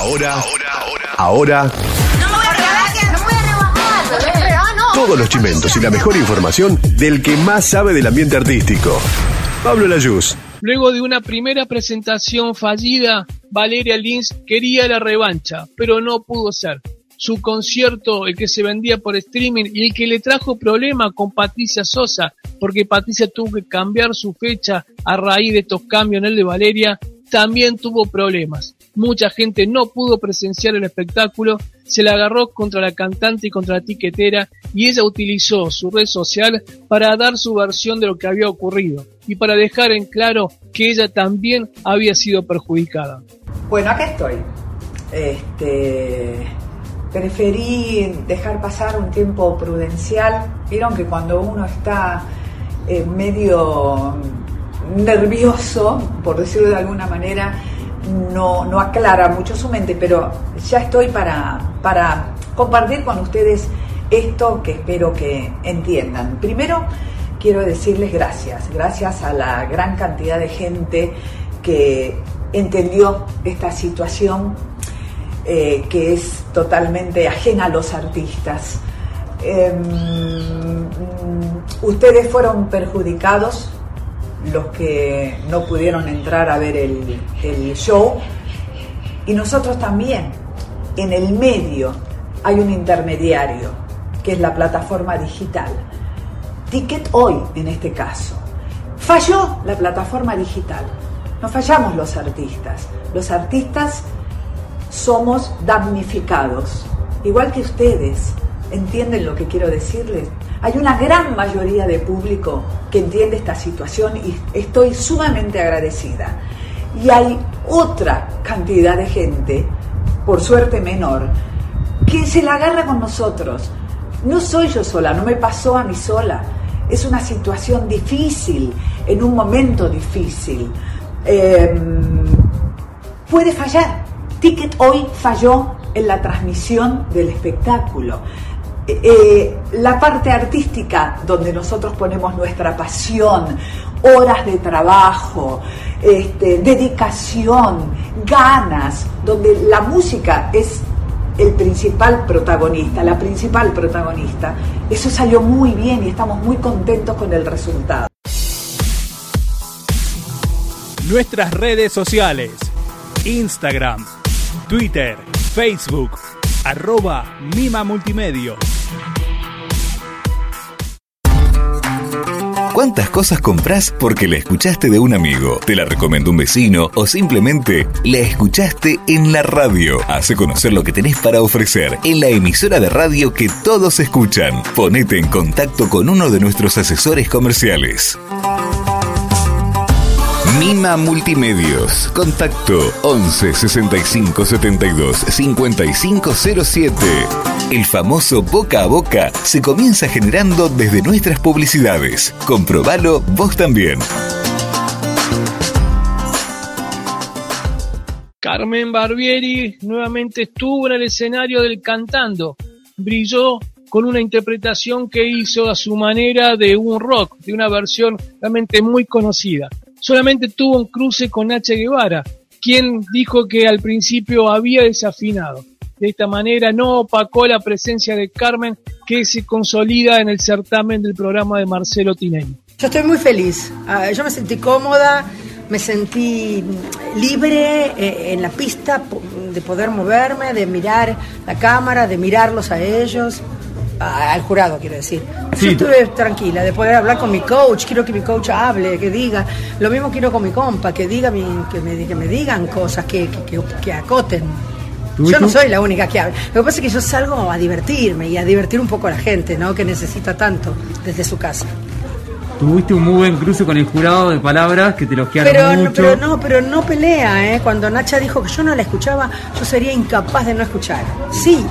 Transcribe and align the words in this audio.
Ahora, 0.00 0.32
ahora, 0.32 1.12
ahora. 1.18 1.72
Todos 4.94 5.18
los 5.18 5.28
chimentos 5.28 5.76
y 5.76 5.80
la 5.80 5.90
mejor 5.90 6.16
información 6.16 6.78
del 6.96 7.20
que 7.20 7.36
más 7.36 7.66
sabe 7.66 7.92
del 7.92 8.06
ambiente 8.06 8.38
artístico. 8.38 8.98
Pablo 9.62 9.86
Layuz. 9.86 10.36
Luego 10.62 10.90
de 10.90 11.02
una 11.02 11.20
primera 11.20 11.66
presentación 11.66 12.54
fallida, 12.54 13.26
Valeria 13.50 13.98
Lins 13.98 14.34
quería 14.46 14.88
la 14.88 15.00
revancha, 15.00 15.66
pero 15.76 16.00
no 16.00 16.22
pudo 16.22 16.50
ser. 16.50 16.80
Su 17.18 17.42
concierto, 17.42 18.26
el 18.26 18.34
que 18.34 18.48
se 18.48 18.62
vendía 18.62 18.96
por 18.96 19.16
streaming 19.16 19.66
y 19.70 19.88
el 19.88 19.92
que 19.92 20.06
le 20.06 20.20
trajo 20.20 20.58
problema 20.58 21.12
con 21.12 21.30
Patricia 21.30 21.84
Sosa, 21.84 22.32
porque 22.58 22.86
Patricia 22.86 23.28
tuvo 23.28 23.52
que 23.52 23.68
cambiar 23.68 24.14
su 24.14 24.32
fecha 24.32 24.82
a 25.04 25.18
raíz 25.18 25.52
de 25.52 25.58
estos 25.58 25.82
cambios 25.82 26.22
en 26.22 26.28
el 26.30 26.36
de 26.36 26.44
Valeria, 26.44 26.98
también 27.30 27.76
tuvo 27.76 28.06
problemas. 28.06 28.74
Mucha 28.94 29.30
gente 29.30 29.66
no 29.66 29.86
pudo 29.86 30.18
presenciar 30.18 30.74
el 30.74 30.84
espectáculo, 30.84 31.58
se 31.84 32.02
la 32.02 32.12
agarró 32.12 32.48
contra 32.48 32.80
la 32.80 32.92
cantante 32.92 33.46
y 33.46 33.50
contra 33.50 33.76
la 33.76 33.80
tiquetera 33.80 34.48
y 34.74 34.88
ella 34.88 35.04
utilizó 35.04 35.70
su 35.70 35.90
red 35.90 36.06
social 36.06 36.62
para 36.88 37.16
dar 37.16 37.36
su 37.38 37.54
versión 37.54 38.00
de 38.00 38.06
lo 38.06 38.16
que 38.16 38.26
había 38.26 38.48
ocurrido 38.48 39.06
y 39.26 39.36
para 39.36 39.54
dejar 39.54 39.92
en 39.92 40.06
claro 40.06 40.48
que 40.72 40.90
ella 40.90 41.08
también 41.08 41.70
había 41.84 42.14
sido 42.14 42.44
perjudicada. 42.46 43.22
Bueno, 43.68 43.90
acá 43.90 44.06
estoy. 44.06 44.34
Este, 45.12 46.46
preferí 47.12 48.12
dejar 48.26 48.60
pasar 48.60 48.98
un 48.98 49.10
tiempo 49.10 49.56
prudencial. 49.56 50.46
Vieron 50.68 50.94
que 50.94 51.04
cuando 51.04 51.40
uno 51.40 51.64
está 51.64 52.24
eh, 52.86 53.04
medio 53.04 54.16
nervioso, 54.96 56.00
por 56.22 56.36
decirlo 56.36 56.68
de 56.68 56.76
alguna 56.76 57.06
manera, 57.06 57.54
no, 58.32 58.64
no 58.64 58.80
aclara 58.80 59.28
mucho 59.28 59.56
su 59.56 59.68
mente, 59.68 59.96
pero 59.98 60.30
ya 60.68 60.80
estoy 60.80 61.08
para, 61.08 61.60
para 61.82 62.26
compartir 62.54 63.04
con 63.04 63.18
ustedes 63.20 63.68
esto 64.10 64.62
que 64.62 64.72
espero 64.72 65.12
que 65.12 65.52
entiendan. 65.62 66.38
Primero, 66.40 66.84
quiero 67.38 67.60
decirles 67.60 68.12
gracias, 68.12 68.68
gracias 68.72 69.22
a 69.22 69.32
la 69.32 69.64
gran 69.66 69.96
cantidad 69.96 70.38
de 70.38 70.48
gente 70.48 71.12
que 71.62 72.16
entendió 72.52 73.26
esta 73.44 73.70
situación 73.70 74.54
eh, 75.44 75.84
que 75.88 76.12
es 76.12 76.44
totalmente 76.52 77.26
ajena 77.26 77.66
a 77.66 77.68
los 77.68 77.94
artistas. 77.94 78.80
Em, 79.42 80.86
ustedes 81.80 82.30
fueron 82.30 82.66
perjudicados 82.66 83.70
los 84.52 84.66
que 84.66 85.38
no 85.48 85.64
pudieron 85.64 86.08
entrar 86.08 86.48
a 86.48 86.58
ver 86.58 86.76
el, 86.76 87.74
show. 87.74 88.14
Y 89.26 89.34
nosotros 89.34 89.78
también, 89.78 90.32
en 90.96 91.12
el 91.12 91.32
medio, 91.32 91.92
hay 92.42 92.58
un 92.58 92.70
intermediario, 92.70 93.70
que 94.22 94.32
es 94.32 94.40
la 94.40 94.54
plataforma 94.54 95.16
digital. 95.18 95.70
Ticket 96.70 97.08
Hoy, 97.12 97.36
en 97.54 97.68
este 97.68 97.92
caso. 97.92 98.36
Falló 98.96 99.58
la 99.64 99.74
plataforma 99.76 100.36
digital. 100.36 100.84
No 101.42 101.48
fallamos 101.48 101.94
los 101.96 102.16
artistas. 102.16 102.86
Los 103.14 103.30
artistas 103.30 104.02
somos 104.90 105.52
damnificados. 105.64 106.86
Igual 107.24 107.52
que 107.52 107.60
ustedes. 107.60 108.34
¿Entienden 108.70 109.26
lo 109.26 109.34
que 109.34 109.46
quiero 109.46 109.68
decirles? 109.68 110.28
Hay 110.62 110.74
una 110.76 110.96
gran 110.96 111.34
mayoría 111.34 111.86
de 111.86 111.98
público 111.98 112.62
que 112.90 113.00
entiende 113.00 113.36
esta 113.36 113.54
situación 113.54 114.16
y 114.18 114.36
estoy 114.52 114.94
sumamente 114.94 115.60
agradecida. 115.60 116.40
Y 117.02 117.10
hay 117.10 117.38
otra 117.68 118.28
cantidad 118.42 118.96
de 118.96 119.06
gente, 119.06 119.66
por 120.24 120.40
suerte 120.40 120.80
menor, 120.80 121.28
que 122.06 122.26
se 122.26 122.42
la 122.42 122.54
agarra 122.54 122.86
con 122.86 123.00
nosotros. 123.00 123.70
No 124.24 124.40
soy 124.40 124.68
yo 124.68 124.84
sola, 124.84 125.14
no 125.14 125.24
me 125.24 125.36
pasó 125.36 125.76
a 125.76 125.84
mí 125.84 125.94
sola. 125.94 126.42
Es 126.88 127.04
una 127.04 127.20
situación 127.20 127.88
difícil, 127.88 128.72
en 129.06 129.22
un 129.22 129.34
momento 129.34 129.88
difícil. 129.88 130.70
Em, 131.24 132.24
puede 133.28 133.52
fallar. 133.52 134.04
Ticket 134.40 134.74
hoy 134.78 135.06
falló 135.14 135.76
en 135.94 136.06
la 136.06 136.20
transmisión 136.20 137.06
del 137.12 137.28
espectáculo. 137.30 138.20
Eh, 139.02 139.56
la 139.72 140.00
parte 140.00 140.30
artística, 140.30 141.20
donde 141.26 141.52
nosotros 141.52 141.94
ponemos 141.96 142.34
nuestra 142.34 142.76
pasión, 142.76 143.56
horas 144.02 144.44
de 144.46 144.58
trabajo, 144.58 145.60
este, 146.02 146.58
dedicación, 146.58 147.90
ganas, 148.24 149.06
donde 149.24 149.62
la 149.68 149.80
música 149.82 150.50
es 150.52 150.80
el 151.38 151.52
principal 151.54 152.26
protagonista, 152.26 153.02
la 153.02 153.18
principal 153.18 153.72
protagonista. 153.72 154.54
Eso 154.88 155.10
salió 155.10 155.40
muy 155.40 155.72
bien 155.72 156.04
y 156.04 156.10
estamos 156.10 156.42
muy 156.42 156.56
contentos 156.56 157.16
con 157.16 157.32
el 157.32 157.46
resultado. 157.46 158.08
Nuestras 161.08 161.52
redes 161.54 161.92
sociales, 161.92 162.52
Instagram, 163.24 164.04
Twitter, 164.68 165.16
Facebook, 165.54 166.12
arroba 166.64 167.24
Mima 167.56 167.84
Multimedia. 167.84 168.54
¿Cuántas 172.80 173.10
cosas 173.10 173.42
compras 173.42 173.92
porque 174.00 174.26
la 174.26 174.38
escuchaste 174.38 174.88
de 174.88 174.98
un 174.98 175.12
amigo, 175.12 175.60
te 175.66 175.76
la 175.76 175.84
recomendó 175.84 176.30
un 176.30 176.38
vecino 176.38 176.90
o 176.94 177.06
simplemente 177.06 177.86
la 178.04 178.20
escuchaste 178.20 178.98
en 179.06 179.32
la 179.32 179.42
radio? 179.42 179.98
Hace 180.08 180.34
conocer 180.34 180.72
lo 180.72 180.82
que 180.82 180.90
tenés 180.90 181.18
para 181.18 181.42
ofrecer 181.42 181.98
en 182.04 182.20
la 182.20 182.28
emisora 182.28 182.80
de 182.80 182.88
radio 182.88 183.34
que 183.34 183.50
todos 183.62 184.00
escuchan. 184.00 184.62
Ponete 184.74 185.18
en 185.18 185.26
contacto 185.26 185.90
con 185.90 186.08
uno 186.08 186.30
de 186.30 186.40
nuestros 186.40 186.78
asesores 186.78 187.28
comerciales. 187.28 188.18
Mima 190.60 190.98
Multimedios. 190.98 192.08
Contacto 192.14 192.80
11 193.02 193.54
65 193.54 194.44
72 194.44 195.16
5507. 195.16 196.94
El 197.70 197.86
famoso 197.86 198.42
boca 198.42 198.82
a 198.82 198.86
boca 198.86 199.30
se 199.30 199.62
comienza 199.62 200.06
generando 200.06 200.68
desde 200.68 201.00
nuestras 201.00 201.40
publicidades. 201.40 202.34
Comprobalo 202.46 203.22
vos 203.22 203.56
también. 203.56 204.00
Carmen 208.38 208.92
Barbieri 208.92 209.78
nuevamente 209.80 210.42
estuvo 210.42 210.88
en 210.88 210.92
el 210.92 211.04
escenario 211.04 211.62
del 211.62 211.80
cantando. 211.80 212.58
Brilló 212.98 213.60
con 213.88 214.04
una 214.04 214.20
interpretación 214.20 215.08
que 215.08 215.26
hizo 215.26 215.70
a 215.70 215.74
su 215.74 215.96
manera 215.96 216.54
de 216.58 216.76
un 216.76 217.00
rock, 217.00 217.38
de 217.38 217.54
una 217.54 217.70
versión 217.70 218.18
realmente 218.42 218.82
muy 218.82 219.06
conocida 219.06 219.70
solamente 220.00 220.48
tuvo 220.48 220.78
un 220.78 220.86
cruce 220.86 221.30
con 221.30 221.48
Nacha 221.48 221.74
Guevara, 221.74 222.24
quien 222.60 223.00
dijo 223.12 223.46
que 223.46 223.66
al 223.66 223.80
principio 223.80 224.50
había 224.50 224.82
desafinado. 224.82 225.64
De 225.98 226.08
esta 226.08 226.26
manera 226.26 226.72
no 226.72 227.00
opacó 227.00 227.46
la 227.46 227.60
presencia 227.60 228.16
de 228.16 228.30
Carmen, 228.30 228.78
que 229.06 229.24
se 229.24 229.44
consolida 229.44 230.20
en 230.20 230.28
el 230.30 230.40
certamen 230.40 231.02
del 231.02 231.14
programa 231.14 231.58
de 231.58 231.66
Marcelo 231.66 232.14
Tinelli. 232.14 232.56
Yo 232.78 232.86
estoy 232.86 233.02
muy 233.02 233.18
feliz. 233.18 233.70
Ah, 233.86 234.10
yo 234.10 234.24
me 234.24 234.30
sentí 234.30 234.56
cómoda, 234.56 235.26
me 235.68 235.78
sentí 235.78 236.64
libre 237.16 237.92
eh, 237.98 238.32
en 238.32 238.40
la 238.40 238.48
pista 238.48 239.02
de 239.52 239.60
poder 239.60 239.90
moverme, 239.90 240.54
de 240.54 240.64
mirar 240.64 241.16
la 241.46 241.58
cámara, 241.58 242.06
de 242.06 242.16
mirarlos 242.16 242.70
a 242.70 242.82
ellos 242.82 243.42
al 244.00 244.40
jurado, 244.42 244.78
quiero 244.78 244.96
decir. 244.96 245.22
Yo 245.60 245.70
estuve 245.70 246.06
tranquila 246.08 246.62
de 246.62 246.72
poder 246.72 246.94
hablar 246.94 247.18
con 247.18 247.30
mi 247.30 247.40
coach, 247.40 247.84
quiero 247.84 248.04
que 248.04 248.12
mi 248.12 248.22
coach 248.22 248.48
hable, 248.48 248.98
que 248.98 249.10
diga. 249.10 249.44
Lo 249.78 249.90
mismo 249.90 250.10
quiero 250.10 250.32
con 250.32 250.42
mi 250.42 250.50
compa, 250.50 250.92
que, 250.92 251.06
diga 251.06 251.30
que, 251.30 251.80
me, 251.80 252.06
que 252.06 252.14
me 252.14 252.26
digan 252.26 252.66
cosas, 252.66 253.04
que, 253.04 253.28
que, 253.82 253.92
acoten. 253.92 254.42
Yo 255.18 255.38
no 255.38 255.48
soy 255.48 255.68
la 255.68 255.80
única 255.82 256.06
que 256.06 256.18
habla. 256.18 256.34
Lo 256.54 256.62
que 256.62 256.66
pasa 256.66 256.78
es 256.78 256.82
que 256.82 256.88
yo 256.88 257.00
salgo 257.00 257.50
a 257.50 257.58
divertirme 257.58 258.28
y 258.28 258.38
a 258.38 258.44
divertir 258.44 258.80
un 258.80 258.86
poco 258.86 259.06
a 259.06 259.10
la 259.10 259.18
gente, 259.18 259.58
¿no? 259.58 259.74
Que 259.74 259.84
necesita 259.84 260.34
tanto 260.34 260.74
desde 261.04 261.22
su 261.22 261.36
casa. 261.36 261.66
Tuviste 262.58 262.92
un 262.94 263.04
muy 263.04 263.14
buen 263.14 263.36
cruce 263.36 263.64
con 263.64 263.76
el 263.76 263.86
jurado 263.86 264.30
de 264.30 264.38
palabras 264.38 264.94
que 264.94 265.06
te 265.06 265.16
los 265.16 265.28
pero, 265.28 265.72
mucho. 265.76 266.02
Pero 266.02 266.16
no, 266.16 266.38
pero 266.40 266.60
no 266.60 266.82
pelea, 266.82 267.54
¿eh? 267.54 267.60
Cuando 267.62 267.88
Nacha 267.90 268.18
dijo 268.18 268.42
que 268.42 268.50
yo 268.50 268.62
no 268.62 268.74
la 268.74 268.82
escuchaba, 268.82 269.30
yo 269.58 269.64
sería 269.64 269.92
incapaz 269.92 270.44
de 270.46 270.54
no 270.54 270.62
escuchar. 270.62 271.02
Sí, 271.32 271.64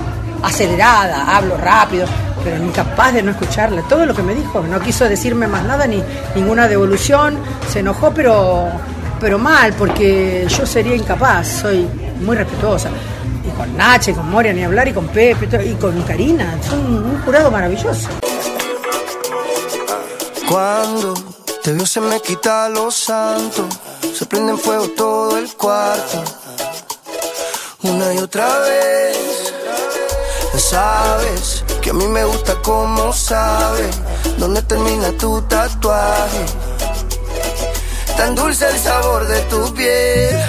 acelerada, 0.44 1.36
hablo 1.36 1.57
rápido, 1.57 2.06
pero 2.44 2.63
incapaz 2.63 3.13
de 3.13 3.24
no 3.24 3.31
escucharle. 3.31 3.83
Todo 3.89 4.06
lo 4.06 4.13
que 4.13 4.24
me 4.24 4.36
dijo, 4.36 4.62
no 4.62 4.80
quiso 4.80 5.07
decirme 5.07 5.47
más 5.47 5.63
nada, 5.63 5.88
ni 5.88 6.01
ninguna 6.36 6.68
devolución, 6.68 7.38
se 7.71 7.80
enojó, 7.80 8.12
pero, 8.13 8.68
pero 9.19 9.38
mal, 9.38 9.74
porque 9.74 10.47
yo 10.47 10.65
sería 10.65 10.95
incapaz, 10.95 11.47
soy 11.62 11.88
muy 12.21 12.36
respetuosa. 12.36 12.89
Y 13.45 13.57
con 13.57 13.75
Nache, 13.77 14.13
con 14.13 14.30
Moria, 14.30 14.53
ni 14.53 14.63
hablar, 14.63 14.88
y 14.88 14.94
con 14.94 15.07
Pepe, 15.07 15.47
y 15.65 15.74
con 15.75 16.01
Karina, 16.03 16.57
son 16.68 16.80
un 16.80 17.21
jurado 17.24 17.51
maravilloso. 17.51 18.09
Cuando 20.47 21.13
te 21.63 21.74
veo 21.74 21.85
se 21.85 22.01
me 22.01 22.19
quita 22.21 22.69
los 22.69 22.95
santos, 22.95 23.65
se 24.13 24.25
prende 24.25 24.53
en 24.53 24.57
fuego 24.57 24.88
todo 24.89 25.38
el 25.38 25.47
cuarto 25.56 26.24
una 27.83 28.13
y 28.13 28.18
otra 28.18 28.59
vez. 28.59 29.19
Sabes 30.69 31.63
que 31.81 31.89
a 31.89 31.94
mí 31.94 32.07
me 32.07 32.24
gusta 32.25 32.54
como 32.62 33.12
sabes 33.12 33.89
dónde 34.38 34.62
termina 34.62 35.12
tu 35.13 35.42
tatuaje. 35.42 36.45
Tan 38.16 38.36
dulce 38.36 38.68
el 38.69 38.77
sabor 38.77 39.27
de 39.27 39.42
tu 39.54 39.74
piel. 39.74 40.39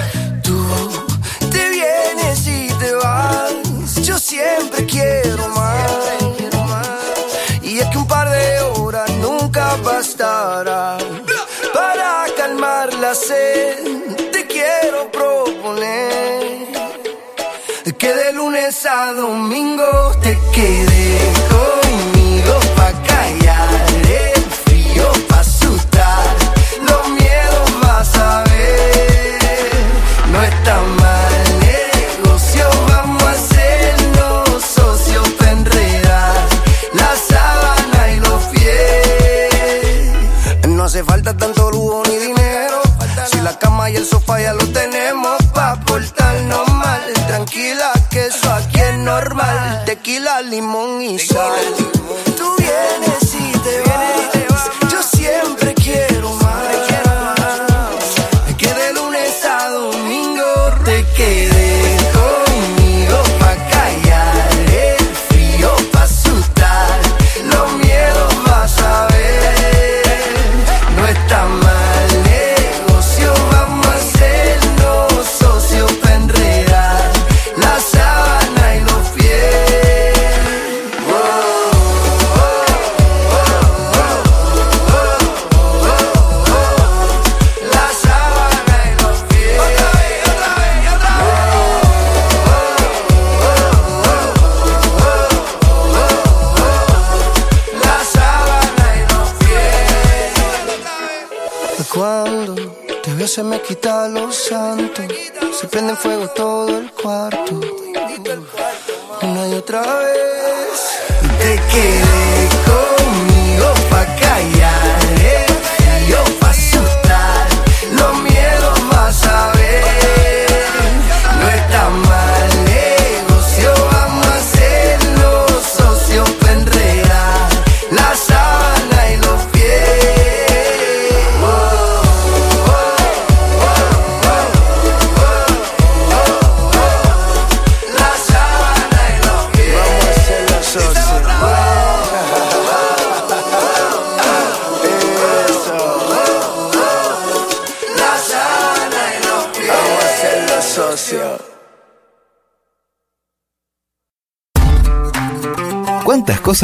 Tú 0.42 0.62
te 1.50 1.70
vienes 1.70 2.46
y 2.46 2.68
te 2.68 2.92
vas. 2.96 3.94
Yo 4.02 4.18
siempre 4.18 4.84
quiero 4.84 5.48
más. 5.48 5.90
Y 7.62 7.78
es 7.78 7.86
que 7.88 7.96
un 7.96 8.06
par 8.06 8.28
de 8.28 8.60
horas 8.60 9.10
nunca 9.22 9.76
bastará 9.76 10.98
para 11.72 12.26
calmar 12.36 12.92
la 12.92 13.14
sed. 13.14 13.99
Lunes 18.70 18.86
a 18.86 19.12
domingo 19.14 20.12
te 20.22 20.38
quede 20.52 21.18
conmigo 21.50 22.54
pa' 22.76 22.92
callar 23.02 23.68
el 24.08 24.42
frío, 24.64 25.12
pa' 25.28 25.40
asustar 25.40 26.36
los 26.88 27.08
miedos, 27.08 27.80
vas 27.82 28.16
a 28.16 28.44
ver. 28.44 29.72
No 30.30 30.42
está 30.42 30.80
mal 31.02 31.58
negocio, 31.60 32.64
vamos 32.88 33.22
a 33.24 33.30
hacernos 33.30 34.64
socios 34.64 35.28
pa' 35.30 35.50
enredar 35.50 36.48
la 36.94 37.16
sábana 37.16 38.12
y 38.14 38.20
los 38.20 38.42
pies. 38.52 40.12
No 40.68 40.84
hace 40.84 41.02
falta 41.02 41.36
tanto 41.36 41.70
lujo 41.72 42.02
ni 42.08 42.18
dinero. 42.18 42.80
Si 43.30 43.40
la 43.40 43.58
cama 43.58 43.90
y 43.90 43.96
el 43.96 44.06
sofá 44.06 44.40
ya 44.40 44.54
lo 44.54 44.66
tenemos 44.68 45.38
pa' 45.54 45.74
portarnos 45.80 46.09
Tequila, 50.10 50.42
limón 50.42 51.02
y 51.02 51.20
sal. 51.20 51.54
Tú 52.36 52.59
quita 103.70 104.08
lo 104.08 104.32
santo. 104.32 105.02
Se 105.52 105.68
prende 105.68 105.92
en 105.92 105.96
fuego 105.96 106.26
todo 106.30 106.76
el 106.76 106.90
cuarto. 106.90 107.60
Una 109.22 109.48
y 109.48 109.54
otra 109.54 109.80
vez. 109.80 110.80
Te 111.38 112.39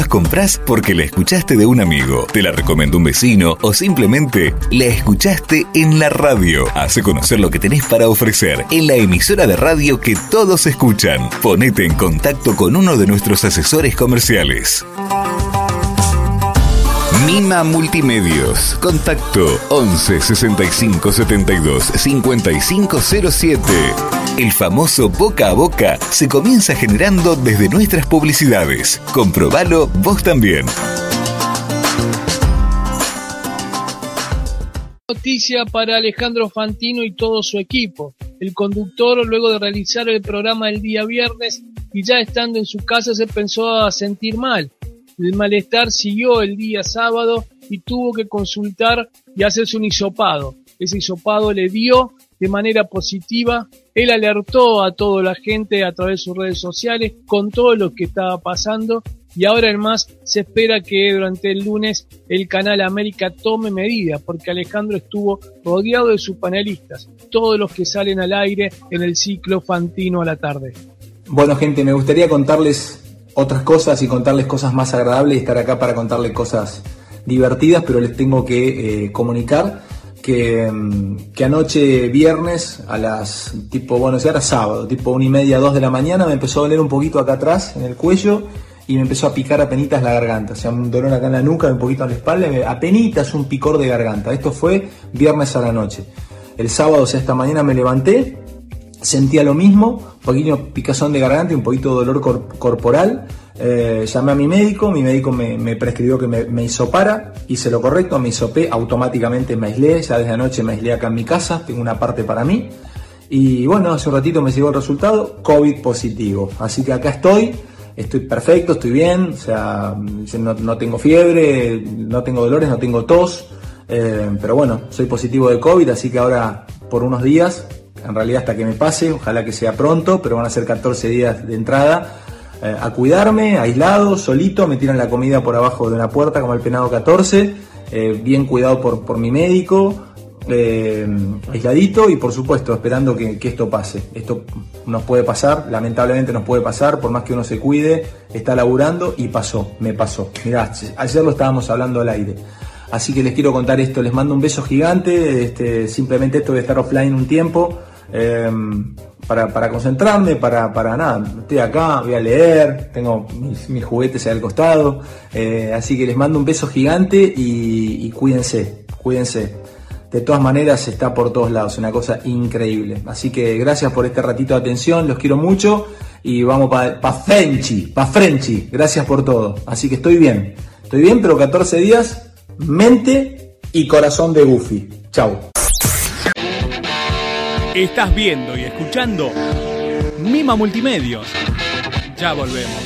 compras 0.04 0.60
porque 0.66 0.94
la 0.94 1.04
escuchaste 1.04 1.56
de 1.56 1.64
un 1.64 1.80
amigo, 1.80 2.26
te 2.30 2.42
la 2.42 2.52
recomendó 2.52 2.98
un 2.98 3.04
vecino 3.04 3.56
o 3.62 3.72
simplemente 3.72 4.54
la 4.70 4.84
escuchaste 4.84 5.66
en 5.74 5.98
la 5.98 6.10
radio? 6.10 6.66
Hace 6.74 7.02
conocer 7.02 7.40
lo 7.40 7.50
que 7.50 7.58
tenés 7.58 7.86
para 7.86 8.10
ofrecer 8.10 8.66
en 8.70 8.86
la 8.86 8.96
emisora 8.96 9.46
de 9.46 9.56
radio 9.56 9.98
que 9.98 10.14
todos 10.30 10.66
escuchan. 10.66 11.30
Ponete 11.42 11.86
en 11.86 11.94
contacto 11.94 12.54
con 12.54 12.76
uno 12.76 12.98
de 12.98 13.06
nuestros 13.06 13.44
asesores 13.44 13.96
comerciales. 13.96 14.84
Mima 17.24 17.64
Multimedios. 17.64 18.74
Contacto 18.80 19.46
11 19.70 20.20
65 20.20 21.12
72 21.12 21.84
5507. 21.84 23.62
El 24.38 24.52
famoso 24.52 25.08
boca 25.08 25.48
a 25.48 25.52
boca 25.54 25.98
se 26.10 26.28
comienza 26.28 26.74
generando 26.74 27.34
desde 27.34 27.68
nuestras 27.68 28.06
publicidades. 28.06 29.00
Comprobalo 29.14 29.86
vos 29.86 30.22
también. 30.22 30.66
Noticia 35.08 35.64
para 35.64 35.96
Alejandro 35.96 36.50
Fantino 36.50 37.02
y 37.02 37.12
todo 37.12 37.42
su 37.42 37.58
equipo. 37.58 38.14
El 38.40 38.52
conductor, 38.52 39.24
luego 39.26 39.50
de 39.52 39.58
realizar 39.58 40.08
el 40.08 40.20
programa 40.20 40.68
el 40.68 40.82
día 40.82 41.04
viernes 41.04 41.62
y 41.94 42.02
ya 42.02 42.18
estando 42.18 42.58
en 42.58 42.66
su 42.66 42.78
casa, 42.78 43.14
se 43.14 43.26
pensó 43.26 43.74
a 43.74 43.90
sentir 43.90 44.36
mal. 44.36 44.70
El 45.18 45.34
malestar 45.34 45.90
siguió 45.90 46.42
el 46.42 46.56
día 46.56 46.82
sábado 46.82 47.46
y 47.70 47.78
tuvo 47.78 48.12
que 48.12 48.28
consultar 48.28 49.08
y 49.34 49.42
hacerse 49.44 49.78
un 49.78 49.84
hisopado. 49.84 50.56
Ese 50.78 50.98
hisopado 50.98 51.52
le 51.52 51.68
dio 51.68 52.12
de 52.38 52.48
manera 52.48 52.84
positiva. 52.84 53.66
Él 53.94 54.10
alertó 54.10 54.84
a 54.84 54.92
toda 54.92 55.22
la 55.22 55.34
gente 55.34 55.84
a 55.84 55.92
través 55.92 56.20
de 56.20 56.24
sus 56.24 56.36
redes 56.36 56.60
sociales 56.60 57.14
con 57.26 57.50
todo 57.50 57.74
lo 57.74 57.94
que 57.94 58.04
estaba 58.04 58.38
pasando 58.38 59.02
y 59.34 59.46
ahora 59.46 59.70
en 59.70 59.78
más 59.78 60.06
se 60.24 60.40
espera 60.40 60.80
que 60.80 61.12
durante 61.12 61.50
el 61.50 61.64
lunes 61.64 62.06
el 62.28 62.48
canal 62.48 62.80
América 62.82 63.30
tome 63.30 63.70
medidas 63.70 64.20
porque 64.22 64.50
Alejandro 64.50 64.98
estuvo 64.98 65.40
rodeado 65.64 66.08
de 66.08 66.18
sus 66.18 66.36
panelistas, 66.36 67.08
todos 67.30 67.58
los 67.58 67.72
que 67.72 67.84
salen 67.84 68.20
al 68.20 68.32
aire 68.32 68.70
en 68.90 69.02
el 69.02 69.16
ciclo 69.16 69.60
Fantino 69.60 70.22
a 70.22 70.24
la 70.26 70.36
tarde. 70.36 70.72
Bueno, 71.28 71.56
gente, 71.56 71.84
me 71.84 71.92
gustaría 71.92 72.28
contarles 72.28 73.05
otras 73.38 73.62
cosas 73.62 74.00
y 74.00 74.08
contarles 74.08 74.46
cosas 74.46 74.72
más 74.72 74.94
agradables 74.94 75.36
y 75.36 75.40
estar 75.40 75.58
acá 75.58 75.78
para 75.78 75.94
contarles 75.94 76.32
cosas 76.32 76.82
divertidas, 77.26 77.84
pero 77.86 78.00
les 78.00 78.16
tengo 78.16 78.46
que 78.46 79.04
eh, 79.04 79.12
comunicar 79.12 79.82
que, 80.22 80.70
mm, 80.72 81.32
que 81.34 81.44
anoche 81.44 82.08
viernes 82.08 82.82
a 82.88 82.96
las 82.96 83.52
tipo, 83.70 83.98
bueno, 83.98 84.18
si 84.18 84.28
era 84.28 84.40
sábado, 84.40 84.86
tipo 84.86 85.10
una 85.10 85.26
y 85.26 85.28
media, 85.28 85.58
dos 85.58 85.74
de 85.74 85.82
la 85.82 85.90
mañana, 85.90 86.26
me 86.26 86.32
empezó 86.32 86.60
a 86.60 86.62
doler 86.62 86.80
un 86.80 86.88
poquito 86.88 87.18
acá 87.18 87.34
atrás 87.34 87.76
en 87.76 87.82
el 87.82 87.94
cuello 87.94 88.44
y 88.86 88.94
me 88.94 89.02
empezó 89.02 89.26
a 89.26 89.34
picar 89.34 89.60
a 89.60 89.68
penitas 89.68 90.02
la 90.02 90.14
garganta, 90.14 90.54
o 90.54 90.56
sea, 90.56 90.70
un 90.70 90.90
dolor 90.90 91.12
acá 91.12 91.26
en 91.26 91.32
la 91.32 91.42
nuca, 91.42 91.66
un 91.66 91.78
poquito 91.78 92.04
en 92.04 92.10
la 92.10 92.16
espalda, 92.16 92.48
a 92.66 92.80
penitas 92.80 93.34
un 93.34 93.44
picor 93.44 93.76
de 93.76 93.88
garganta. 93.88 94.32
Esto 94.32 94.50
fue 94.50 94.88
viernes 95.12 95.54
a 95.56 95.60
la 95.60 95.72
noche. 95.72 96.04
El 96.56 96.70
sábado, 96.70 97.02
o 97.02 97.06
sea, 97.06 97.20
esta 97.20 97.34
mañana 97.34 97.62
me 97.62 97.74
levanté, 97.74 98.38
sentía 99.06 99.42
lo 99.44 99.54
mismo, 99.54 99.88
un 100.16 100.20
poquito 100.22 100.68
picazón 100.72 101.12
de 101.12 101.20
garganta 101.20 101.52
y 101.52 101.56
un 101.56 101.62
poquito 101.62 101.98
de 102.00 102.06
dolor 102.06 102.20
cor- 102.20 102.48
corporal. 102.58 103.26
Eh, 103.58 104.04
llamé 104.06 104.32
a 104.32 104.34
mi 104.34 104.46
médico, 104.46 104.90
mi 104.90 105.02
médico 105.02 105.32
me, 105.32 105.56
me 105.56 105.76
prescribió 105.76 106.18
que 106.18 106.26
me, 106.26 106.44
me 106.44 106.64
hisopara, 106.64 107.32
hice 107.48 107.70
lo 107.70 107.80
correcto, 107.80 108.18
me 108.18 108.28
hisopé, 108.28 108.68
automáticamente 108.70 109.56
me 109.56 109.68
aislé, 109.68 110.02
ya 110.02 110.18
desde 110.18 110.32
anoche 110.32 110.62
me 110.62 110.72
aislé 110.72 110.92
acá 110.92 111.06
en 111.06 111.14
mi 111.14 111.24
casa, 111.24 111.62
tengo 111.66 111.80
una 111.80 111.98
parte 111.98 112.22
para 112.24 112.44
mí. 112.44 112.68
Y 113.30 113.66
bueno, 113.66 113.92
hace 113.92 114.08
un 114.08 114.14
ratito 114.16 114.42
me 114.42 114.52
llegó 114.52 114.68
el 114.68 114.74
resultado, 114.74 115.42
COVID 115.42 115.80
positivo. 115.80 116.50
Así 116.58 116.84
que 116.84 116.92
acá 116.92 117.08
estoy, 117.10 117.52
estoy 117.96 118.20
perfecto, 118.20 118.72
estoy 118.72 118.90
bien, 118.90 119.30
o 119.32 119.36
sea, 119.36 119.96
no, 120.38 120.54
no 120.54 120.76
tengo 120.76 120.98
fiebre, 120.98 121.82
no 121.96 122.22
tengo 122.22 122.42
dolores, 122.42 122.68
no 122.68 122.76
tengo 122.76 123.04
tos, 123.04 123.46
eh, 123.88 124.30
pero 124.40 124.54
bueno, 124.54 124.82
soy 124.90 125.06
positivo 125.06 125.48
de 125.48 125.58
COVID, 125.58 125.88
así 125.88 126.10
que 126.10 126.18
ahora 126.18 126.66
por 126.90 127.02
unos 127.02 127.22
días 127.22 127.66
en 128.08 128.14
realidad 128.14 128.40
hasta 128.40 128.56
que 128.56 128.64
me 128.64 128.72
pase, 128.72 129.12
ojalá 129.12 129.44
que 129.44 129.52
sea 129.52 129.72
pronto, 129.72 130.20
pero 130.22 130.36
van 130.36 130.46
a 130.46 130.50
ser 130.50 130.64
14 130.64 131.08
días 131.08 131.46
de 131.46 131.54
entrada. 131.54 132.20
Eh, 132.62 132.74
a 132.80 132.90
cuidarme, 132.90 133.58
aislado, 133.58 134.16
solito, 134.16 134.66
me 134.66 134.76
tiran 134.76 134.96
la 134.96 135.10
comida 135.10 135.42
por 135.42 135.54
abajo 135.56 135.90
de 135.90 135.96
una 135.96 136.08
puerta 136.08 136.40
como 136.40 136.54
el 136.54 136.60
penado 136.60 136.90
14, 136.90 137.54
eh, 137.90 138.20
bien 138.22 138.46
cuidado 138.46 138.80
por, 138.80 139.04
por 139.04 139.18
mi 139.18 139.30
médico, 139.30 139.94
eh, 140.48 141.06
aisladito 141.52 142.08
y 142.08 142.16
por 142.16 142.32
supuesto 142.32 142.72
esperando 142.72 143.16
que, 143.16 143.38
esto 143.42 143.68
pase. 143.68 144.02
Esto 144.14 144.44
nos 144.86 145.02
puede 145.02 145.24
pasar, 145.24 145.66
lamentablemente 145.70 146.32
nos 146.32 146.44
puede 146.44 146.62
pasar, 146.62 147.00
por 147.00 147.10
más 147.10 147.24
que 147.24 147.32
uno 147.32 147.42
se 147.42 147.58
cuide, 147.58 148.06
está 148.32 148.54
laburando 148.54 149.14
y 149.16 149.28
pasó, 149.28 149.72
me 149.80 149.92
pasó. 149.92 150.30
Mirá, 150.44 150.72
ayer 150.96 151.24
lo 151.24 151.30
estábamos 151.30 151.68
hablando 151.68 152.00
al 152.00 152.08
aire. 152.08 152.36
Así 152.90 153.12
que 153.12 153.22
les 153.22 153.34
quiero 153.34 153.52
contar 153.52 153.80
esto, 153.80 154.00
les 154.00 154.12
mando 154.12 154.32
un 154.34 154.40
beso 154.40 154.62
gigante, 154.62 155.42
este, 155.42 155.88
simplemente 155.88 156.38
esto 156.38 156.52
de 156.52 156.60
estar 156.60 156.78
offline 156.78 157.12
un 157.14 157.26
tiempo, 157.26 157.80
eh, 158.12 158.50
para, 159.26 159.68
concentrarme, 159.68 160.36
para, 160.36 160.72
para 160.72 160.96
nada, 160.96 161.24
estoy 161.40 161.58
acá, 161.58 162.00
voy 162.02 162.14
a 162.14 162.20
leer, 162.20 162.90
tengo 162.92 163.26
mis, 163.68 163.84
juguetes 163.84 164.26
ahí 164.26 164.32
al 164.32 164.40
costado, 164.40 165.00
eh, 165.32 165.72
así 165.74 165.98
que 165.98 166.06
les 166.06 166.16
mando 166.16 166.38
un 166.38 166.44
beso 166.44 166.66
gigante 166.68 167.34
y, 167.36 168.08
cuídense, 168.10 168.84
cuídense 169.02 169.56
de 170.10 170.20
todas 170.20 170.40
maneras 170.40 170.86
está 170.86 171.12
por 171.12 171.32
todos 171.32 171.50
lados, 171.50 171.76
una 171.78 171.90
cosa 171.90 172.20
increíble. 172.24 173.02
Así 173.06 173.30
que 173.30 173.58
gracias 173.58 173.92
por 173.92 174.06
este 174.06 174.22
ratito 174.22 174.54
de 174.54 174.60
atención, 174.60 175.08
los 175.08 175.18
quiero 175.18 175.36
mucho 175.36 175.88
y 176.22 176.42
vamos 176.42 176.70
para 176.70 177.00
pa 177.00 177.12
Frenchy, 177.12 177.88
pa 177.88 178.10
gracias 178.70 179.04
por 179.04 179.24
todo. 179.24 179.56
Así 179.66 179.88
que 179.88 179.96
estoy 179.96 180.16
bien, 180.16 180.54
estoy 180.82 181.02
bien, 181.02 181.20
pero 181.20 181.36
14 181.36 181.78
días, 181.78 182.30
mente 182.58 183.58
y 183.72 183.86
corazón 183.86 184.32
de 184.32 184.44
Goofy. 184.44 184.88
Chau. 185.10 185.50
Estás 187.76 188.14
viendo 188.14 188.56
y 188.56 188.62
escuchando 188.62 189.30
Mima 190.18 190.56
Multimedios. 190.56 191.26
Ya 192.16 192.32
volvemos. 192.32 192.82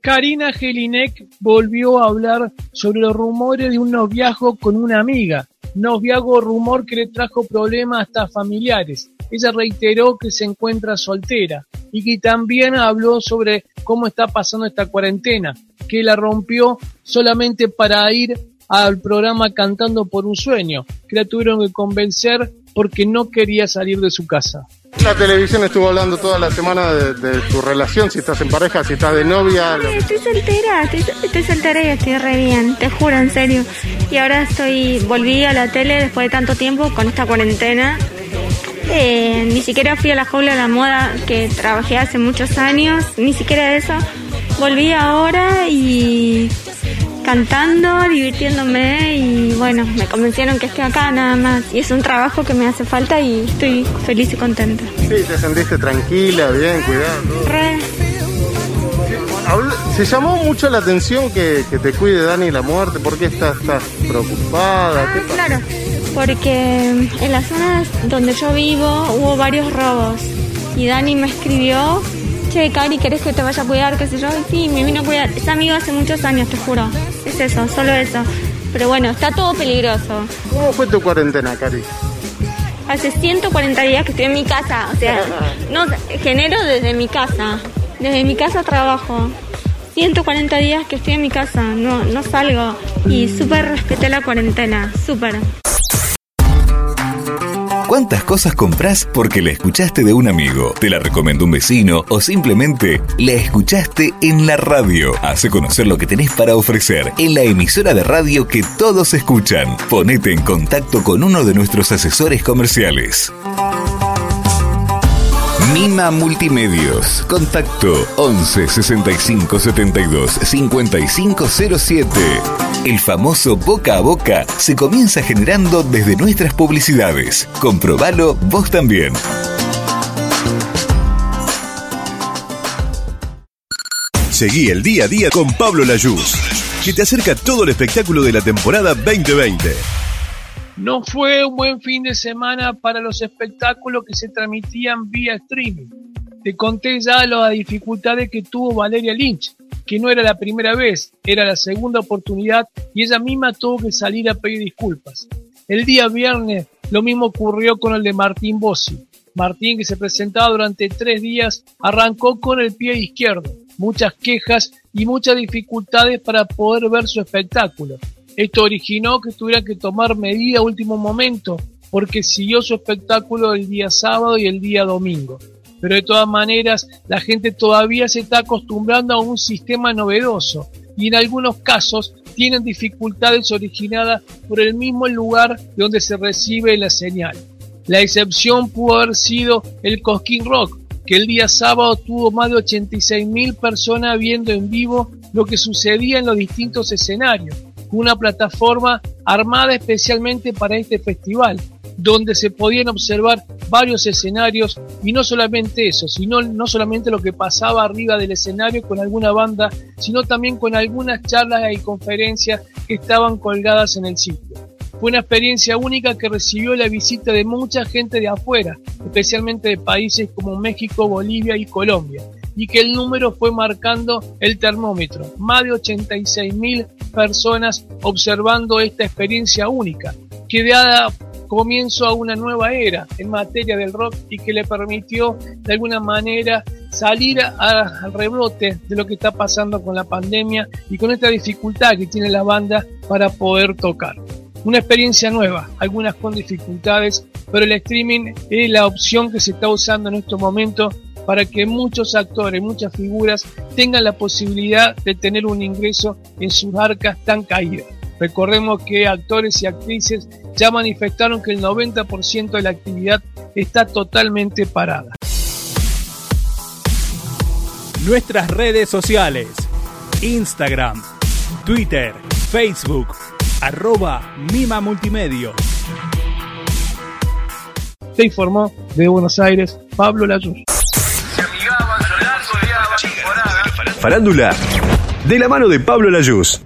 Karina 0.00 0.52
Gelinek 0.52 1.26
volvió 1.40 1.98
a 1.98 2.06
hablar 2.06 2.52
sobre 2.72 3.00
los 3.00 3.12
rumores 3.14 3.72
de 3.72 3.80
un 3.80 3.90
noviazgo 3.90 4.54
con 4.54 4.76
una 4.76 5.00
amiga. 5.00 5.48
Noviazgo 5.74 6.40
rumor 6.40 6.86
que 6.86 6.94
le 6.94 7.08
trajo 7.08 7.44
problemas 7.48 8.02
hasta 8.02 8.28
familiares. 8.28 9.10
Ella 9.28 9.50
reiteró 9.50 10.16
que 10.16 10.30
se 10.30 10.44
encuentra 10.44 10.96
soltera 10.96 11.66
y 11.90 12.04
que 12.04 12.20
también 12.20 12.76
habló 12.76 13.20
sobre 13.20 13.64
cómo 13.82 14.06
está 14.06 14.28
pasando 14.28 14.66
esta 14.66 14.86
cuarentena, 14.86 15.52
que 15.88 16.04
la 16.04 16.14
rompió 16.14 16.78
solamente 17.02 17.66
para 17.66 18.12
ir 18.12 18.38
al 18.68 19.00
programa 19.00 19.52
Cantando 19.52 20.06
por 20.06 20.26
un 20.26 20.36
Sueño, 20.36 20.84
que 21.08 21.16
la 21.16 21.24
tuvieron 21.24 21.60
que 21.60 21.72
convencer 21.72 22.52
porque 22.74 23.06
no 23.06 23.30
quería 23.30 23.66
salir 23.66 24.00
de 24.00 24.10
su 24.10 24.26
casa. 24.26 24.66
La 25.02 25.14
televisión 25.14 25.64
estuvo 25.64 25.88
hablando 25.88 26.16
toda 26.16 26.38
la 26.38 26.50
semana 26.50 26.92
de, 26.92 27.14
de, 27.14 27.40
tu 27.50 27.60
relación, 27.60 28.10
si 28.10 28.20
estás 28.20 28.40
en 28.40 28.48
pareja, 28.48 28.84
si 28.84 28.94
estás 28.94 29.14
de 29.14 29.24
novia. 29.24 29.78
Sí, 29.80 29.96
estoy 29.98 30.18
soltera, 30.18 30.82
estoy, 30.84 31.04
estoy, 31.22 31.42
soltera 31.42 31.82
y 31.82 31.86
estoy 31.88 32.18
re 32.18 32.36
bien, 32.36 32.76
te 32.76 32.88
juro, 32.90 33.16
en 33.16 33.30
serio. 33.30 33.64
Y 34.10 34.16
ahora 34.16 34.42
estoy, 34.42 35.00
volví 35.00 35.44
a 35.44 35.52
la 35.52 35.70
tele 35.70 35.94
después 35.94 36.26
de 36.26 36.30
tanto 36.30 36.54
tiempo 36.54 36.92
con 36.94 37.08
esta 37.08 37.26
cuarentena. 37.26 37.98
Eh, 38.90 39.48
ni 39.52 39.62
siquiera 39.62 39.96
fui 39.96 40.10
a 40.10 40.14
la 40.14 40.24
jaula 40.24 40.52
de 40.52 40.58
la 40.58 40.68
moda 40.68 41.14
que 41.26 41.48
trabajé 41.48 41.98
hace 41.98 42.18
muchos 42.18 42.56
años, 42.58 43.04
ni 43.16 43.32
siquiera 43.32 43.76
eso. 43.76 43.94
Volví 44.58 44.92
ahora 44.92 45.68
y 45.68 46.48
cantando, 47.24 48.08
divirtiéndome 48.08 49.16
y 49.16 49.54
bueno, 49.54 49.84
me 49.86 50.06
convencieron 50.06 50.58
que 50.58 50.66
estoy 50.66 50.84
acá 50.84 51.10
nada 51.10 51.34
más. 51.36 51.64
Y 51.72 51.80
es 51.80 51.90
un 51.90 52.02
trabajo 52.02 52.44
que 52.44 52.54
me 52.54 52.66
hace 52.66 52.84
falta 52.84 53.20
y 53.20 53.40
estoy 53.40 53.84
feliz 54.06 54.32
y 54.32 54.36
contenta. 54.36 54.84
Sí, 55.00 55.24
te 55.26 55.38
sentiste 55.38 55.78
tranquila, 55.78 56.50
bien, 56.50 56.82
cuidado. 56.82 57.44
Re. 57.46 57.78
Se 59.96 60.04
llamó 60.04 60.36
mucho 60.36 60.68
la 60.70 60.78
atención 60.78 61.30
que, 61.30 61.64
que 61.70 61.78
te 61.78 61.92
cuide 61.92 62.22
Dani 62.24 62.50
la 62.50 62.62
muerte. 62.62 62.98
¿Por 62.98 63.18
qué 63.18 63.26
estás, 63.26 63.56
estás 63.60 63.82
preocupada? 64.08 65.02
Ah, 65.02 65.20
claro, 65.34 65.60
porque 66.14 67.08
en 67.20 67.32
las 67.32 67.46
zonas 67.46 67.88
donde 68.08 68.32
yo 68.32 68.52
vivo 68.52 69.06
hubo 69.12 69.36
varios 69.36 69.72
robos 69.72 70.20
y 70.76 70.86
Dani 70.86 71.14
me 71.14 71.28
escribió 71.28 72.02
che, 72.54 72.70
Cari, 72.70 72.98
¿querés 72.98 73.20
que 73.20 73.32
te 73.32 73.42
vaya 73.42 73.62
a 73.62 73.66
cuidar? 73.66 73.98
¿Qué 73.98 74.06
sé 74.06 74.18
yo? 74.18 74.28
Y 74.28 74.50
sí, 74.50 74.68
me 74.68 74.84
vino 74.84 75.00
a 75.00 75.04
cuidar. 75.04 75.28
Es 75.30 75.48
amigo 75.48 75.74
hace 75.74 75.92
muchos 75.92 76.24
años, 76.24 76.48
te 76.48 76.56
juro. 76.56 76.88
Es 77.34 77.40
eso, 77.40 77.66
solo 77.66 77.92
eso. 77.92 78.22
Pero 78.72 78.86
bueno, 78.86 79.10
está 79.10 79.32
todo 79.32 79.54
peligroso. 79.54 80.24
¿Cómo 80.50 80.72
fue 80.72 80.86
tu 80.86 81.00
cuarentena, 81.00 81.56
Cari? 81.56 81.82
Hace 82.88 83.10
140 83.10 83.82
días 83.82 84.04
que 84.04 84.12
estoy 84.12 84.26
en 84.26 84.34
mi 84.34 84.44
casa. 84.44 84.88
O 84.92 84.96
sea, 84.96 85.20
no, 85.72 85.84
genero 86.22 86.62
desde 86.62 86.94
mi 86.94 87.08
casa. 87.08 87.58
Desde 87.98 88.22
mi 88.22 88.36
casa 88.36 88.62
trabajo. 88.62 89.30
140 89.94 90.56
días 90.58 90.86
que 90.86 90.94
estoy 90.94 91.14
en 91.14 91.22
mi 91.22 91.30
casa, 91.30 91.62
no, 91.62 92.04
no 92.04 92.22
salgo. 92.22 92.76
Y 93.06 93.28
súper 93.28 93.66
respeté 93.66 94.08
la 94.08 94.22
cuarentena, 94.22 94.92
súper. 95.04 95.34
¿Cuántas 97.94 98.24
cosas 98.24 98.56
compras 98.56 99.08
porque 99.14 99.40
la 99.40 99.52
escuchaste 99.52 100.02
de 100.02 100.12
un 100.12 100.26
amigo, 100.26 100.74
te 100.80 100.90
la 100.90 100.98
recomendó 100.98 101.44
un 101.44 101.52
vecino 101.52 102.04
o 102.08 102.20
simplemente 102.20 103.00
la 103.18 103.34
escuchaste 103.34 104.12
en 104.20 104.48
la 104.48 104.56
radio? 104.56 105.12
Hace 105.22 105.48
conocer 105.48 105.86
lo 105.86 105.96
que 105.96 106.08
tenés 106.08 106.32
para 106.32 106.56
ofrecer 106.56 107.12
en 107.18 107.34
la 107.34 107.42
emisora 107.42 107.94
de 107.94 108.02
radio 108.02 108.48
que 108.48 108.64
todos 108.76 109.14
escuchan. 109.14 109.76
Ponete 109.88 110.32
en 110.32 110.40
contacto 110.40 111.04
con 111.04 111.22
uno 111.22 111.44
de 111.44 111.54
nuestros 111.54 111.92
asesores 111.92 112.42
comerciales. 112.42 113.32
Mima 115.74 116.12
Multimedios. 116.12 117.24
Contacto 117.26 118.06
11 118.16 118.68
65 118.68 119.58
72 119.58 120.30
5507. 120.30 122.08
El 122.84 123.00
famoso 123.00 123.56
boca 123.56 123.96
a 123.96 124.00
boca 124.00 124.46
se 124.56 124.76
comienza 124.76 125.20
generando 125.20 125.82
desde 125.82 126.14
nuestras 126.14 126.54
publicidades. 126.54 127.48
Comprobalo 127.60 128.36
vos 128.36 128.70
también. 128.70 129.12
Seguí 134.30 134.68
el 134.68 134.84
día 134.84 135.06
a 135.06 135.08
día 135.08 135.28
con 135.30 135.52
Pablo 135.54 135.84
Layuz, 135.84 136.36
que 136.84 136.92
te 136.92 137.02
acerca 137.02 137.34
todo 137.34 137.64
el 137.64 137.70
espectáculo 137.70 138.22
de 138.22 138.30
la 138.30 138.42
temporada 138.42 138.94
2020. 138.94 140.03
No 140.76 141.04
fue 141.04 141.44
un 141.44 141.54
buen 141.54 141.80
fin 141.80 142.02
de 142.02 142.16
semana 142.16 142.72
para 142.72 143.00
los 143.00 143.22
espectáculos 143.22 144.04
que 144.04 144.14
se 144.14 144.28
transmitían 144.28 145.08
vía 145.08 145.36
streaming. 145.36 145.86
Te 146.42 146.56
conté 146.56 147.00
ya 147.00 147.24
las 147.26 147.52
dificultades 147.52 148.28
que 148.28 148.42
tuvo 148.42 148.74
Valeria 148.74 149.14
Lynch, 149.14 149.54
que 149.86 150.00
no 150.00 150.10
era 150.10 150.22
la 150.22 150.36
primera 150.36 150.74
vez, 150.74 151.12
era 151.24 151.44
la 151.44 151.54
segunda 151.54 152.00
oportunidad 152.00 152.68
y 152.92 153.04
ella 153.04 153.20
misma 153.20 153.52
tuvo 153.52 153.78
que 153.78 153.92
salir 153.92 154.28
a 154.28 154.34
pedir 154.34 154.58
disculpas. 154.58 155.28
El 155.68 155.84
día 155.84 156.08
viernes 156.08 156.66
lo 156.90 157.02
mismo 157.02 157.26
ocurrió 157.26 157.78
con 157.78 157.94
el 157.94 158.02
de 158.02 158.12
Martín 158.12 158.58
Bossi. 158.58 159.06
Martín, 159.36 159.78
que 159.78 159.84
se 159.84 159.96
presentaba 159.96 160.48
durante 160.48 160.88
tres 160.88 161.22
días, 161.22 161.64
arrancó 161.78 162.40
con 162.40 162.60
el 162.60 162.74
pie 162.74 162.98
izquierdo, 162.98 163.50
muchas 163.78 164.12
quejas 164.14 164.72
y 164.92 165.06
muchas 165.06 165.36
dificultades 165.36 166.20
para 166.20 166.44
poder 166.44 166.90
ver 166.90 167.06
su 167.06 167.20
espectáculo. 167.20 167.96
Esto 168.36 168.64
originó 168.64 169.20
que 169.20 169.30
tuviera 169.30 169.62
que 169.62 169.76
tomar 169.76 170.16
medida 170.16 170.58
a 170.58 170.62
último 170.62 170.96
momento 170.96 171.56
porque 171.90 172.24
siguió 172.24 172.60
su 172.60 172.74
espectáculo 172.74 173.54
el 173.54 173.68
día 173.68 173.88
sábado 173.88 174.36
y 174.36 174.46
el 174.46 174.60
día 174.60 174.84
domingo. 174.84 175.38
Pero 175.80 175.94
de 175.94 176.02
todas 176.02 176.26
maneras, 176.26 176.88
la 177.06 177.20
gente 177.20 177.52
todavía 177.52 178.08
se 178.08 178.20
está 178.20 178.38
acostumbrando 178.38 179.14
a 179.14 179.20
un 179.20 179.38
sistema 179.38 179.92
novedoso 179.92 180.68
y 180.96 181.08
en 181.08 181.14
algunos 181.14 181.58
casos 181.58 182.14
tienen 182.34 182.64
dificultades 182.64 183.52
originadas 183.52 184.22
por 184.48 184.60
el 184.60 184.74
mismo 184.74 185.06
lugar 185.06 185.60
donde 185.76 186.00
se 186.00 186.16
recibe 186.16 186.76
la 186.76 186.90
señal. 186.90 187.36
La 187.86 188.00
excepción 188.00 188.70
pudo 188.70 188.96
haber 188.96 189.14
sido 189.14 189.62
el 189.84 190.02
Cosquín 190.02 190.44
Rock, 190.44 190.78
que 191.06 191.16
el 191.16 191.26
día 191.26 191.46
sábado 191.46 191.94
tuvo 191.94 192.32
más 192.32 192.50
de 192.50 192.56
86 192.56 193.26
mil 193.28 193.54
personas 193.54 194.18
viendo 194.18 194.50
en 194.50 194.68
vivo 194.68 195.12
lo 195.32 195.44
que 195.44 195.56
sucedía 195.56 196.18
en 196.18 196.26
los 196.26 196.36
distintos 196.36 196.90
escenarios 196.90 197.56
una 197.98 198.16
plataforma 198.16 199.00
armada 199.24 199.74
especialmente 199.74 200.52
para 200.52 200.76
este 200.76 200.98
festival, 200.98 201.60
donde 201.96 202.34
se 202.34 202.50
podían 202.50 202.88
observar 202.88 203.44
varios 203.68 204.06
escenarios 204.06 204.80
y 205.02 205.12
no 205.12 205.24
solamente 205.24 205.88
eso, 205.88 206.08
sino 206.08 206.42
no 206.42 206.66
solamente 206.66 207.10
lo 207.10 207.20
que 207.20 207.32
pasaba 207.32 207.84
arriba 207.84 208.16
del 208.16 208.32
escenario 208.32 208.82
con 208.82 208.98
alguna 209.00 209.32
banda, 209.32 209.70
sino 209.98 210.22
también 210.22 210.56
con 210.56 210.74
algunas 210.74 211.22
charlas 211.22 211.72
y 211.72 211.78
conferencias 211.78 212.62
que 212.86 212.94
estaban 212.94 213.38
colgadas 213.38 213.96
en 213.96 214.06
el 214.06 214.16
sitio. 214.16 214.56
Fue 215.00 215.10
una 215.10 215.20
experiencia 215.20 215.76
única 215.76 216.16
que 216.16 216.28
recibió 216.28 216.74
la 216.76 216.88
visita 216.88 217.32
de 217.32 217.44
mucha 217.44 217.84
gente 217.84 218.20
de 218.20 218.28
afuera, 218.28 218.78
especialmente 219.04 219.68
de 219.68 219.78
países 219.78 220.30
como 220.34 220.56
México, 220.56 221.08
Bolivia 221.08 221.56
y 221.56 221.66
Colombia, 221.66 222.22
y 222.56 222.66
que 222.66 222.80
el 222.80 222.92
número 222.92 223.32
fue 223.32 223.50
marcando 223.50 224.22
el 224.40 224.58
termómetro. 224.58 225.26
Más 225.38 225.64
de 225.64 225.72
86 225.72 226.54
mil 226.54 226.86
personas 227.12 227.86
observando 228.02 228.80
esta 228.80 229.04
experiencia 229.04 229.68
única, 229.68 230.14
que 230.48 230.68
dada 230.68 231.08
comienzo 231.48 232.06
a 232.06 232.12
una 232.12 232.34
nueva 232.34 232.72
era 232.72 233.06
en 233.18 233.30
materia 233.30 233.76
del 233.76 233.92
rock 233.92 234.14
y 234.28 234.38
que 234.38 234.52
le 234.52 234.64
permitió 234.64 235.38
de 235.40 235.72
alguna 235.72 236.00
manera 236.00 236.64
salir 236.90 237.40
al 237.40 238.12
rebrote 238.12 238.78
de 238.88 238.96
lo 238.96 239.06
que 239.06 239.14
está 239.14 239.32
pasando 239.32 239.82
con 239.82 239.94
la 239.94 240.04
pandemia 240.04 240.68
y 240.90 240.98
con 240.98 241.10
esta 241.10 241.28
dificultad 241.28 241.96
que 241.96 242.06
tiene 242.06 242.28
la 242.28 242.42
banda 242.42 242.84
para 243.08 243.30
poder 243.30 243.76
tocar. 243.76 244.16
Una 244.64 244.78
experiencia 244.78 245.30
nueva, 245.30 245.68
algunas 245.78 246.14
con 246.14 246.34
dificultades, 246.34 247.26
pero 247.52 247.64
el 247.64 247.72
streaming 247.72 248.32
es 248.48 248.70
la 248.70 248.86
opción 248.86 249.30
que 249.30 249.40
se 249.40 249.50
está 249.52 249.68
usando 249.68 250.08
en 250.08 250.16
estos 250.16 250.40
momentos 250.40 250.94
para 251.26 251.44
que 251.44 251.66
muchos 251.66 252.14
actores, 252.14 252.60
muchas 252.62 252.92
figuras 252.92 253.44
tengan 253.74 254.04
la 254.04 254.12
posibilidad 254.12 254.94
de 254.96 255.14
tener 255.14 255.46
un 255.46 255.62
ingreso 255.62 256.16
en 256.40 256.50
sus 256.50 256.74
arcas 256.74 257.16
tan 257.24 257.42
caídas. 257.42 257.86
Recordemos 258.18 258.82
que 258.82 259.06
actores 259.06 259.60
y 259.62 259.66
actrices 259.66 260.28
ya 260.56 260.70
manifestaron 260.70 261.42
que 261.42 261.52
el 261.52 261.60
90% 261.60 262.50
de 262.50 262.62
la 262.62 262.70
actividad 262.70 263.22
está 263.54 263.86
totalmente 263.86 264.66
parada. 264.66 265.12
Nuestras 268.06 268.50
redes 268.50 268.88
sociales. 268.88 269.48
Instagram, 270.22 271.02
Twitter, 271.64 272.14
Facebook, 272.50 273.08
arroba 273.60 274.34
Mima 274.52 274.80
Multimedio. 274.80 275.52
Te 278.16 278.24
informó 278.24 278.72
de 278.94 279.08
Buenos 279.08 279.38
Aires 279.38 279.78
Pablo 279.96 280.26
Layuz. 280.26 280.73
Farándula 284.04 284.54
de 285.26 285.38
la 285.38 285.48
mano 285.48 285.66
de 285.66 285.80
Pablo 285.80 286.10
Layuz. 286.10 286.60